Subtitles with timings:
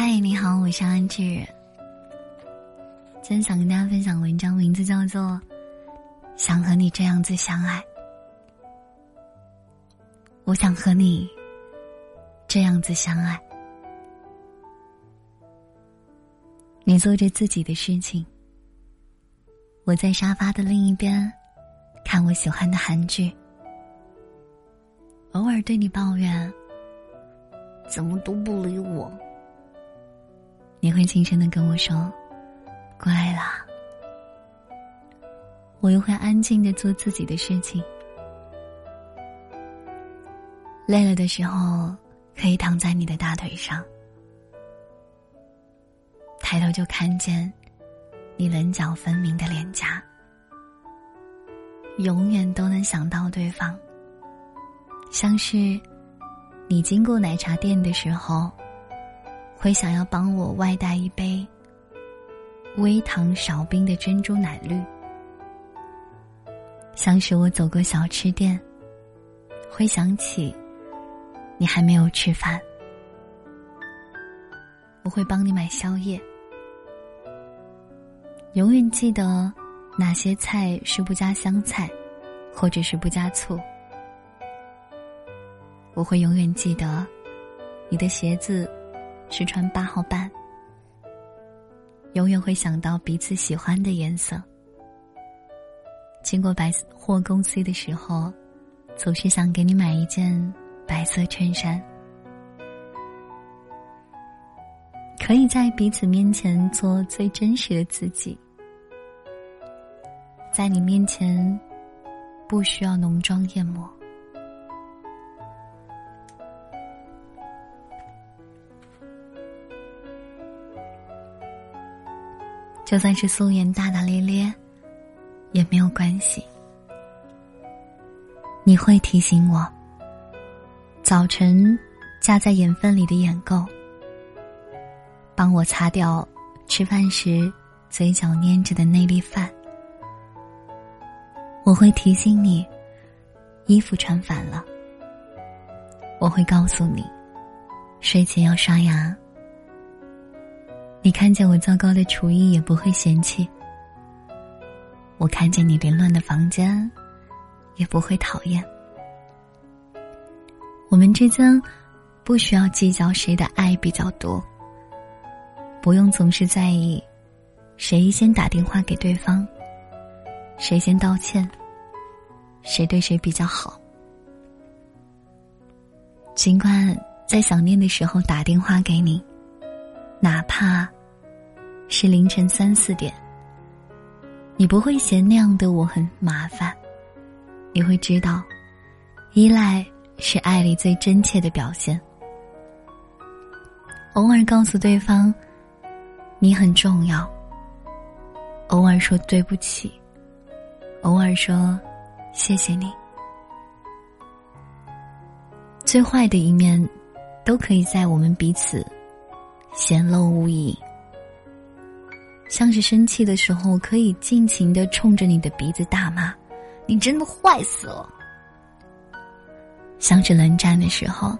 [0.00, 1.24] 嗨，你好，我是安志。
[3.20, 5.20] 今天想跟大家分享文章，名字叫做
[6.36, 7.80] 《想和你这样子相爱》。
[10.44, 11.28] 我想和你
[12.46, 13.36] 这样子相爱。
[16.84, 18.24] 你做着自己的事情，
[19.82, 21.28] 我在沙发的另一边
[22.04, 23.36] 看我喜欢的韩剧，
[25.32, 26.54] 偶尔对你抱怨，
[27.88, 29.12] 怎么都不理我。
[30.80, 32.12] 你会轻声的跟我说
[32.98, 33.64] ：“乖啦。”
[35.80, 37.82] 我又会安静的做自己的事情。
[40.86, 41.94] 累了的时候，
[42.36, 43.84] 可以躺在你的大腿上，
[46.40, 47.52] 抬头就看见
[48.36, 50.02] 你棱角分明的脸颊。
[51.98, 53.76] 永远都能想到对方，
[55.10, 55.56] 像是
[56.68, 58.50] 你经过奶茶店的时候。
[59.60, 61.44] 会想要帮我外带一杯
[62.76, 64.80] 微糖少冰的珍珠奶绿，
[66.94, 68.58] 像是我走过小吃店，
[69.68, 70.54] 会想起
[71.56, 72.60] 你还没有吃饭，
[75.02, 76.20] 我会帮你买宵夜，
[78.52, 79.52] 永远记得
[79.98, 81.90] 哪些菜是不加香菜，
[82.54, 83.58] 或者是不加醋，
[85.94, 87.04] 我会永远记得
[87.88, 88.70] 你的鞋子。
[89.30, 90.30] 是穿八号半，
[92.14, 94.42] 永远会想到彼此喜欢的颜色。
[96.22, 98.32] 经过百货公司的时候，
[98.96, 100.54] 总是想给你买一件
[100.86, 101.82] 白色衬衫。
[105.20, 108.38] 可以在彼此面前做最真实的自己，
[110.52, 111.58] 在你面前
[112.48, 113.97] 不需要浓妆艳抹。
[122.88, 124.50] 就算是素颜大大咧咧，
[125.52, 126.42] 也没有关系。
[128.64, 129.70] 你会提醒我，
[131.02, 131.78] 早晨
[132.18, 133.66] 夹在眼缝里的眼垢，
[135.34, 136.26] 帮我擦掉
[136.66, 137.52] 吃饭时
[137.90, 139.50] 嘴角粘着的那粒饭。
[141.64, 142.66] 我会提醒你，
[143.66, 144.64] 衣服穿反了。
[146.18, 147.04] 我会告诉你，
[148.00, 149.14] 睡前要刷牙。
[151.00, 153.48] 你看见我糟糕的厨艺也不会嫌弃，
[155.16, 156.90] 我看见你凌乱的房间，
[157.76, 158.62] 也不会讨厌。
[160.90, 161.60] 我们之间
[162.24, 164.42] 不需要计较谁的爱比较多，
[165.80, 167.02] 不用总是在意
[167.76, 169.46] 谁先打电话给对方，
[170.58, 171.48] 谁先道歉，
[172.62, 173.80] 谁对谁比较好。
[176.34, 179.22] 尽管在想念的时候打电话给你，
[180.20, 180.88] 哪怕。
[181.90, 183.10] 是凌晨三四点，
[184.58, 186.70] 你不会嫌那样的我很麻烦，
[187.72, 188.42] 你会知道，
[189.32, 189.82] 依赖
[190.18, 191.98] 是爱里最真切的表现。
[194.12, 195.32] 偶尔告诉对方，
[196.38, 197.26] 你很重要。
[198.66, 199.90] 偶尔说对不起，
[201.00, 201.80] 偶尔说
[202.34, 202.92] 谢谢你。
[205.86, 206.86] 最坏的一面，
[207.46, 208.86] 都可以在我们彼此
[209.78, 210.76] 显露无遗。
[212.48, 216.34] 像是生气的时候，可以尽情的冲着你的鼻子大骂
[216.84, 218.08] ：“你真的坏死了！”
[220.00, 221.38] 像是冷战的时候，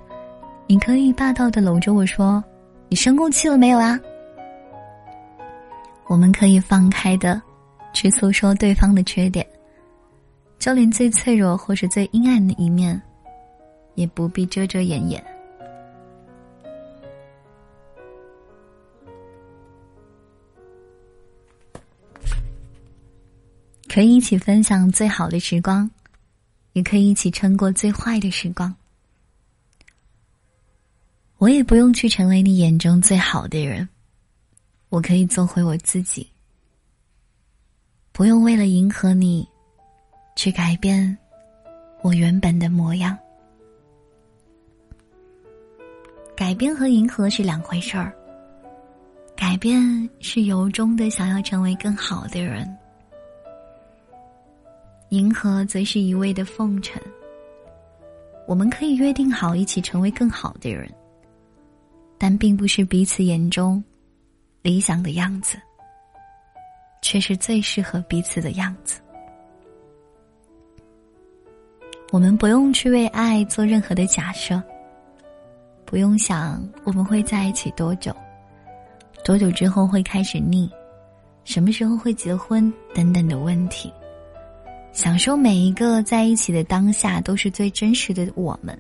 [0.69, 2.43] 你可以霸道的搂着我说
[2.89, 3.99] ：“你生过气了没有啊？”
[6.07, 7.43] 我们可以放开的
[7.93, 9.45] 去诉说对方的缺点，
[10.61, 13.03] 就连最脆弱或是最阴暗的一面，
[13.97, 15.23] 也不必遮遮掩掩。
[23.99, 25.91] 可以一起分享最好的时光，
[26.73, 28.73] 也可以一起撑过最坏的时光。
[31.39, 33.89] 我也不用去成为你眼中最好的人，
[34.89, 36.31] 我可以做回我自己。
[38.13, 39.45] 不用为了迎合你，
[40.37, 41.19] 去改变
[42.01, 43.19] 我原本的模样。
[46.37, 48.17] 改变和迎合是两回事儿。
[49.35, 52.78] 改变是由衷的想要成为更好的人。
[55.11, 57.01] 迎合则是一味的奉承。
[58.47, 60.91] 我们可以约定好一起成为更好的人，
[62.17, 63.83] 但并不是彼此眼中
[64.63, 65.59] 理想的样子，
[67.03, 69.01] 却是最适合彼此的样子。
[72.11, 74.63] 我们不用去为爱做任何的假设，
[75.85, 78.15] 不用想我们会在一起多久，
[79.25, 80.71] 多久之后会开始腻，
[81.45, 83.93] 什么时候会结婚等等的问题。
[84.93, 88.77] 享受每一个在一起的当下，都是最真实的我们。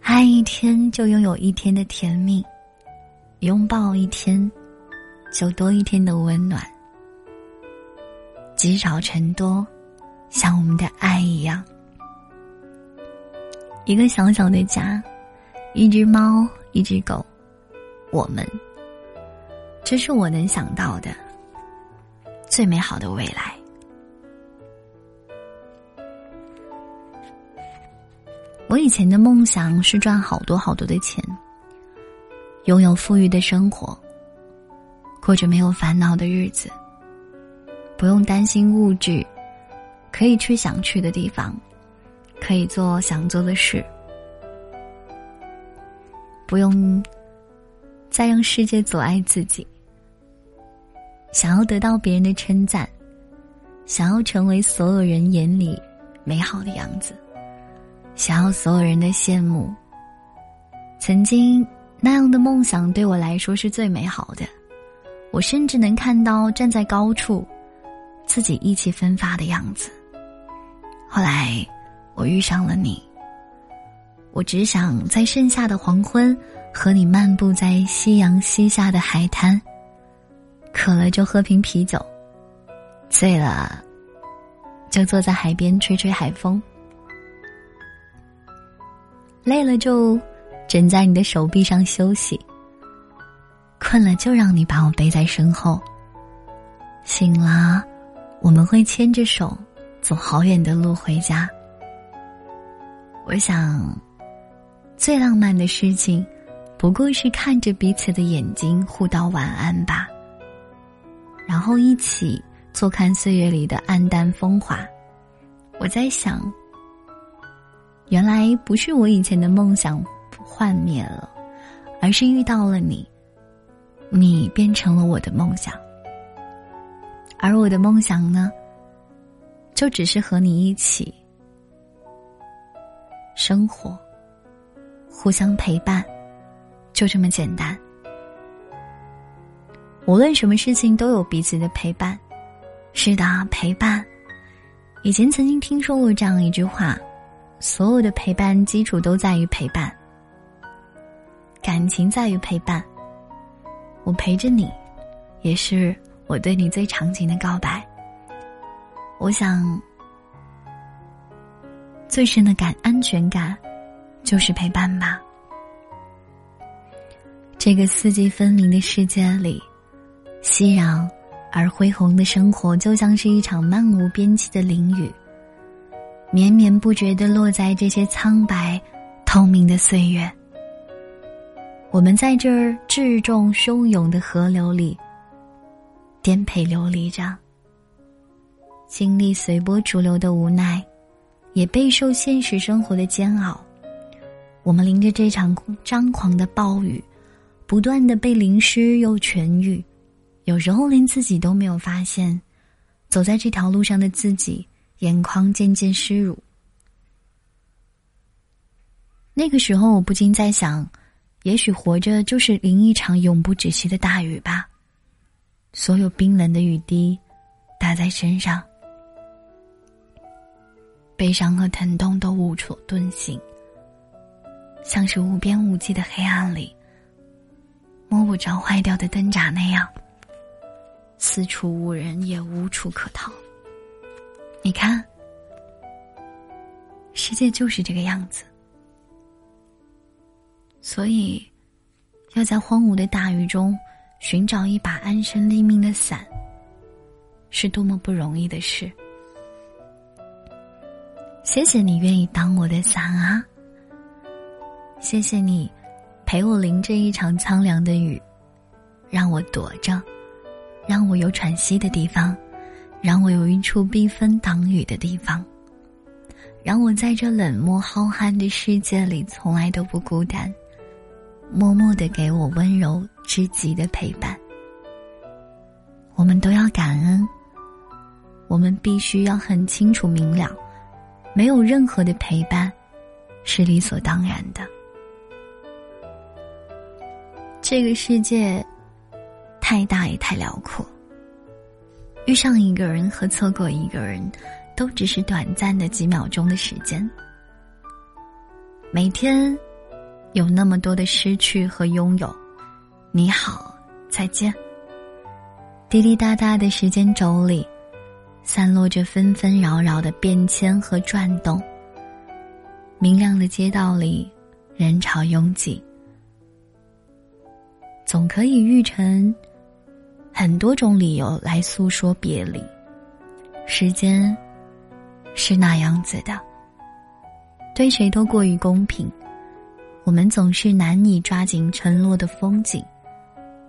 [0.00, 2.42] 爱一天就拥有一天的甜蜜，
[3.40, 4.50] 拥抱一天，
[5.32, 6.62] 就多一天的温暖。
[8.56, 9.66] 积少成多，
[10.30, 11.62] 像我们的爱一样。
[13.84, 15.02] 一个小小的家，
[15.74, 17.24] 一只猫，一只狗，
[18.10, 18.46] 我们，
[19.84, 21.10] 这是我能想到的
[22.48, 23.57] 最美好的未来。
[28.68, 31.24] 我以前的梦想是赚好多好多的钱，
[32.64, 33.98] 拥有富裕的生活，
[35.22, 36.70] 过着没有烦恼的日子，
[37.96, 39.26] 不用担心物质，
[40.12, 41.54] 可以去想去的地方。
[42.40, 43.84] 可以做想做的事，
[46.46, 47.02] 不用
[48.10, 49.66] 再让世界阻碍自己。
[51.32, 52.88] 想要得到别人的称赞，
[53.86, 55.76] 想要成为所有人眼里
[56.22, 57.12] 美好的样子，
[58.18, 59.72] 想要所有人的羡慕。
[61.00, 61.66] 曾经
[62.00, 64.44] 那样的梦想对我来说是最美好的，
[65.30, 67.46] 我甚至能看到站在高处，
[68.26, 69.90] 自己意气风发的样子。
[71.08, 71.66] 后来。
[72.14, 73.00] 我遇上了你，
[74.32, 76.36] 我只想在盛夏的黄昏
[76.74, 79.62] 和你漫步在夕阳西下的海滩。
[80.72, 82.04] 渴了就喝瓶啤酒，
[83.08, 83.84] 醉了
[84.90, 86.60] 就坐在海边吹吹海风，
[89.48, 90.20] 累了就
[90.68, 92.38] 枕在你的手臂上休息，
[93.80, 95.80] 困了就让你把我背在身后。
[97.04, 97.82] 醒了，
[98.42, 99.56] 我们会牵着手
[100.02, 101.48] 走好远的路回家。
[103.24, 103.98] 我想，
[104.98, 106.24] 最浪漫的事情，
[106.76, 110.06] 不过是看着彼此的眼睛互道晚安吧。
[111.46, 112.42] 然后一起
[112.74, 114.78] 坐看岁月里的黯淡风华。
[115.80, 116.52] 我在想，
[118.10, 120.02] 原来不是我以前的梦想
[120.38, 121.28] 幻灭了，
[122.00, 123.06] 而是遇到了你，
[124.10, 125.74] 你变成了我的梦想。
[127.38, 128.50] 而我的梦想呢，
[129.74, 131.14] 就只是和你一起。
[133.36, 133.96] 生活，
[135.08, 136.04] 互相陪伴，
[136.92, 137.78] 就这么简单。
[140.06, 142.18] 无论什么事情，都有彼此的陪伴。
[142.94, 144.04] 是的，陪伴。
[145.04, 146.98] 以前曾经听说过这样一句话：
[147.60, 149.94] 所有的陪伴基础都在于陪伴，
[151.62, 152.82] 感情在于陪伴。
[154.04, 154.70] 我陪着你，
[155.42, 155.94] 也是
[156.26, 157.86] 我对你最长情的告白。
[159.18, 159.80] 我想。
[162.08, 163.54] 最深的感安全感，
[164.24, 165.20] 就是陪伴吧。
[167.58, 169.62] 这个四季分明的世界里，
[170.40, 171.06] 熙攘
[171.52, 175.12] 而恢宏的生活，就像是一场漫无边际的淋雨，
[176.30, 178.80] 绵绵不绝的落在这些苍白、
[179.24, 180.30] 透明的岁月。
[181.90, 184.96] 我们在这儿至重汹涌的河流里，
[186.22, 187.34] 颠沛流离着，
[188.86, 190.84] 经历随波逐流的无奈。
[191.54, 193.58] 也备受现实生活的煎熬，
[194.62, 197.02] 我们淋着这场张狂的暴雨，
[197.66, 199.82] 不断的被淋湿又痊愈，
[200.44, 202.40] 有时候连自己都没有发现，
[203.08, 204.64] 走在这条路上的自己
[204.98, 206.36] 眼眶渐渐湿濡。
[209.34, 210.88] 那个时候，我不禁在想，
[211.44, 214.68] 也许活着就是淋一场永不止息的大雨吧，
[215.72, 217.16] 所有冰冷的雨滴
[217.78, 218.60] 打在身上。
[221.16, 223.40] 悲伤和疼痛都无处遁形，
[224.84, 226.74] 像是无边无际的黑暗里，
[228.08, 229.86] 摸不着坏掉的灯盏那样，
[231.18, 233.32] 四处无人也无处可逃。
[234.62, 235.02] 你看，
[237.12, 238.44] 世界就是这个样子，
[240.80, 241.46] 所以
[242.34, 243.76] 要在荒芜的大雨中
[244.20, 246.26] 寻找一把安身立命的伞，
[247.50, 248.90] 是多么不容易的事。
[251.44, 253.42] 谢谢你愿意当我的伞啊！
[255.00, 255.70] 谢谢你
[256.26, 258.20] 陪我淋这一场苍凉的雨，
[259.08, 260.02] 让我躲着，
[260.86, 262.36] 让我有喘息的地方，
[263.00, 265.44] 让我有一处避风挡雨的地方，
[266.62, 270.52] 让我在这冷漠浩瀚的世界里从来都不孤单，
[271.52, 274.36] 默默的给我温柔至极的陪伴。
[276.16, 277.26] 我们都要感恩，
[278.48, 280.50] 我们必须要很清楚明了。
[281.34, 282.72] 没有任何的陪伴，
[283.44, 284.66] 是理所当然的。
[287.62, 288.64] 这个世界，
[289.60, 290.84] 太大也太辽阔。
[292.28, 294.30] 遇上一个人和错过一个人，
[294.76, 297.10] 都只是短暂的几秒钟的时间。
[298.90, 299.58] 每天
[300.34, 302.30] 有那么多的失去和拥有，
[303.12, 303.74] 你好，
[304.10, 304.52] 再见。
[305.88, 307.66] 滴滴答答的时间轴里，
[308.42, 311.58] 散落着纷纷扰扰的变迁和转动。
[312.98, 314.30] 明亮的街道里，
[314.76, 315.82] 人潮拥挤。
[318.04, 319.34] 总可以遇成
[320.38, 322.62] 很多种理由来诉说别离。
[323.66, 324.36] 时间
[325.34, 326.38] 是那样子的，
[327.74, 329.10] 对谁都过于公平。
[330.04, 332.80] 我们总是难以抓紧承诺的风景。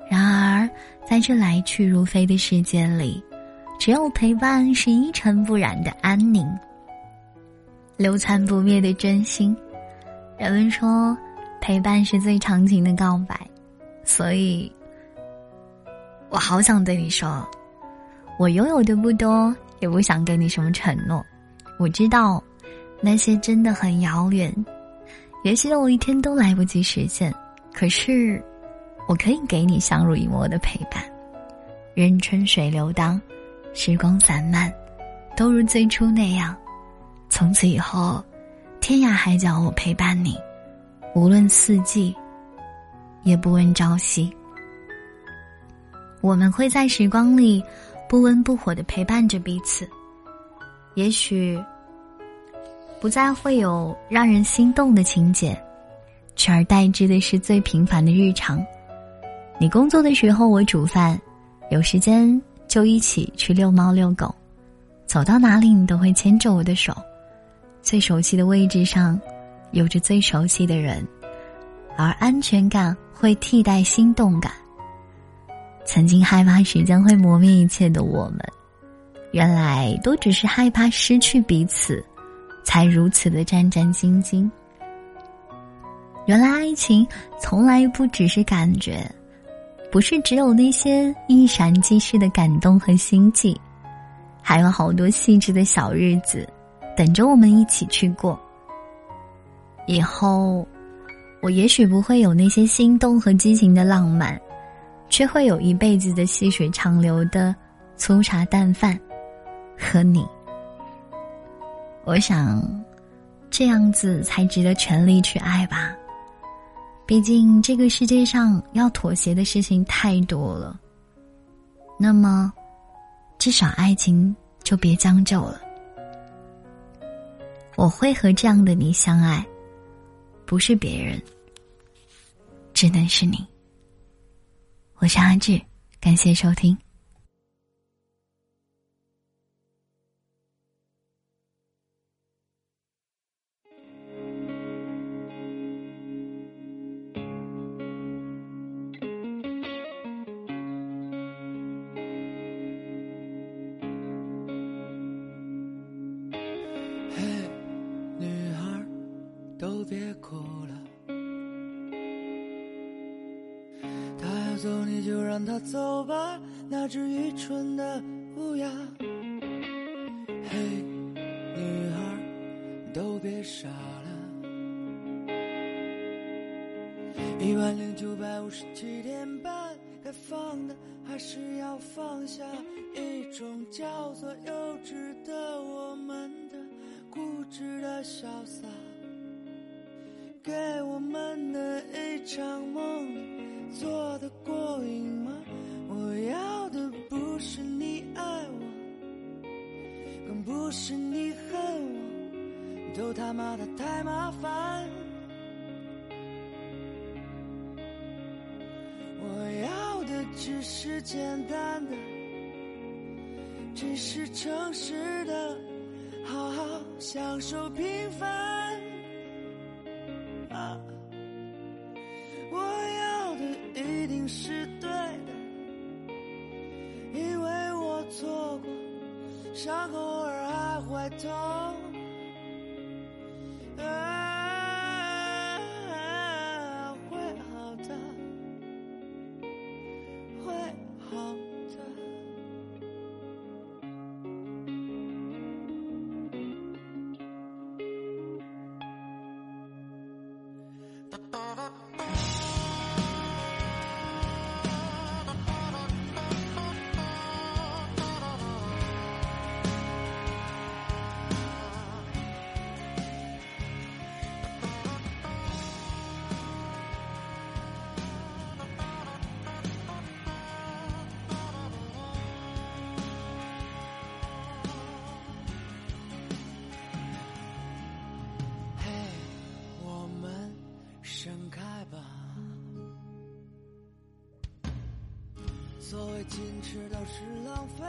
[0.07, 0.69] 然而，
[1.03, 3.19] 在这来去如飞的世界里，
[3.79, 6.47] 只有陪伴是一尘不染的安宁。
[7.97, 9.57] 流传不灭的真心，
[10.37, 11.17] 人们说，
[11.59, 13.35] 陪伴是最长情的告白，
[14.03, 14.71] 所以，
[16.29, 17.47] 我好想对你说，
[18.37, 21.25] 我拥有的不多，也不想给你什么承诺。
[21.79, 22.41] 我知道，
[23.01, 24.53] 那些真的很遥远，
[25.43, 27.33] 也许有一天都来不及实现。
[27.73, 28.43] 可是，
[29.07, 31.03] 我可以给你相濡以沫的陪伴，
[31.95, 33.19] 任春水流荡，
[33.73, 34.71] 时光散漫，
[35.35, 36.55] 都如最初那样。
[37.29, 38.23] 从此以后，
[38.81, 40.37] 天涯海角我陪伴你，
[41.15, 42.15] 无论四季，
[43.23, 44.31] 也不问朝夕。
[46.21, 47.63] 我们会在时光里
[48.07, 49.87] 不温不火的陪伴着彼此。
[50.95, 51.61] 也许
[52.99, 55.57] 不再会有让人心动的情节，
[56.35, 58.65] 取而代之的是最平凡的日常。
[59.57, 61.19] 你工作的时候我煮饭，
[61.69, 64.33] 有时间就一起去遛猫遛狗，
[65.05, 66.93] 走到哪里你都会牵着我的手。
[67.81, 69.19] 最熟悉的位置上，
[69.71, 71.07] 有着最熟悉的人，
[71.95, 74.51] 而安全感会替代心动感。
[75.91, 78.39] 曾经害怕时间会磨灭一切的我们，
[79.31, 82.05] 原来都只是害怕失去彼此，
[82.63, 84.47] 才如此的战战兢兢。
[86.27, 87.05] 原来爱情
[87.41, 89.03] 从来不只是感觉，
[89.91, 93.59] 不是只有那些一闪即逝的感动和心悸，
[94.43, 96.47] 还有好多细致的小日子。
[96.95, 98.39] 等着我们一起去过。
[99.87, 100.67] 以后，
[101.41, 104.39] 我也许不会有那些心动和激情的浪漫，
[105.09, 107.55] 却会有一辈子的细水长流的
[107.97, 108.99] 粗茶淡饭
[109.77, 110.25] 和你。
[112.05, 112.63] 我想，
[113.49, 115.93] 这样子才值得全力去爱吧。
[117.05, 120.79] 毕竟这个世界上要妥协的事情太多了。
[121.99, 122.53] 那么，
[123.37, 125.59] 至少爱情就别将就了。
[127.75, 129.45] 我会和这样的你相爱，
[130.45, 131.21] 不是别人，
[132.73, 133.45] 只能是你。
[135.01, 135.61] 我是阿志，
[136.01, 136.77] 感谢收听。
[159.89, 160.35] 别哭
[160.67, 161.18] 了，
[165.09, 166.39] 就让他走吧，
[166.69, 167.99] 那只愚蠢的
[168.35, 168.69] 乌鸦。
[168.99, 170.59] 嘿，
[171.55, 175.33] 女孩，都别傻了。
[177.39, 182.45] 一万零九百五十七点半，该放的还是要放下，
[182.93, 186.57] 一种叫做幼稚的我们的
[187.09, 188.67] 固执的潇洒。
[190.43, 193.07] 给我们的一场梦，
[193.71, 195.31] 做的过瘾吗？
[195.87, 199.47] 我要的不是你爱我，
[200.27, 201.61] 更不是你恨
[201.93, 204.89] 我，都他妈的太麻烦。
[209.21, 211.91] 我要的只是简单的，
[213.75, 215.57] 只是诚实的，
[216.25, 218.78] 好好享受平凡。
[229.61, 231.88] 伤口偶尔还会痛。
[285.89, 287.83] 所谓矜持都是浪费，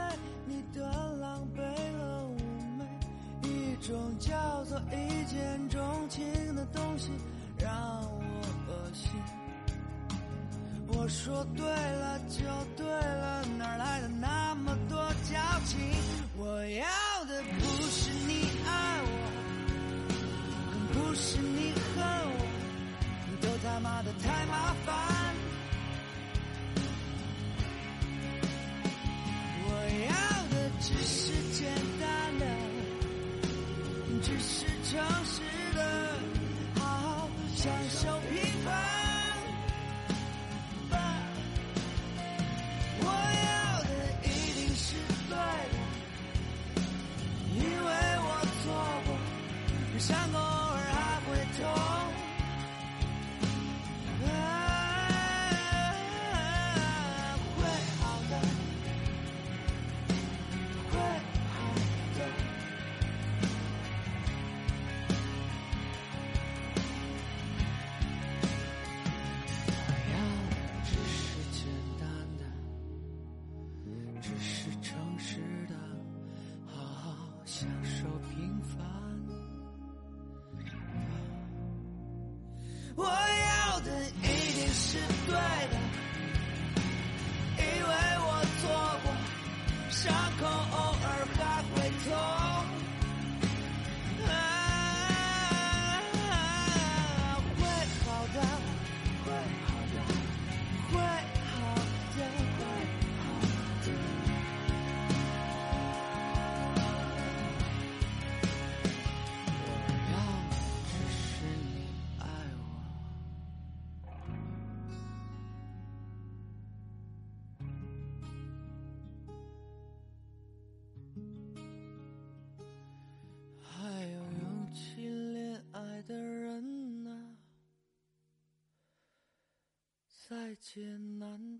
[0.47, 0.81] 你的
[1.17, 1.61] 狼狈
[1.99, 2.41] 和妩
[2.79, 7.11] 媚，一种叫做一见钟情的东西
[7.59, 9.11] 让我恶心。
[10.87, 12.41] 我说对了就
[12.75, 14.97] 对了，哪来的那么多
[15.29, 15.79] 矫情？
[16.37, 19.11] 我要的不是你爱我，
[20.71, 22.03] 更不是你恨
[22.33, 22.47] 我，
[23.41, 25.10] 都他妈的太麻烦。
[30.83, 32.09] 只是简单
[32.39, 32.45] 了，
[34.23, 35.41] 只是诚实
[35.75, 36.19] 的，
[36.75, 39.00] 好好享受平凡。
[84.91, 85.33] 是对
[85.71, 85.80] 的，
[130.51, 131.50] 再艰难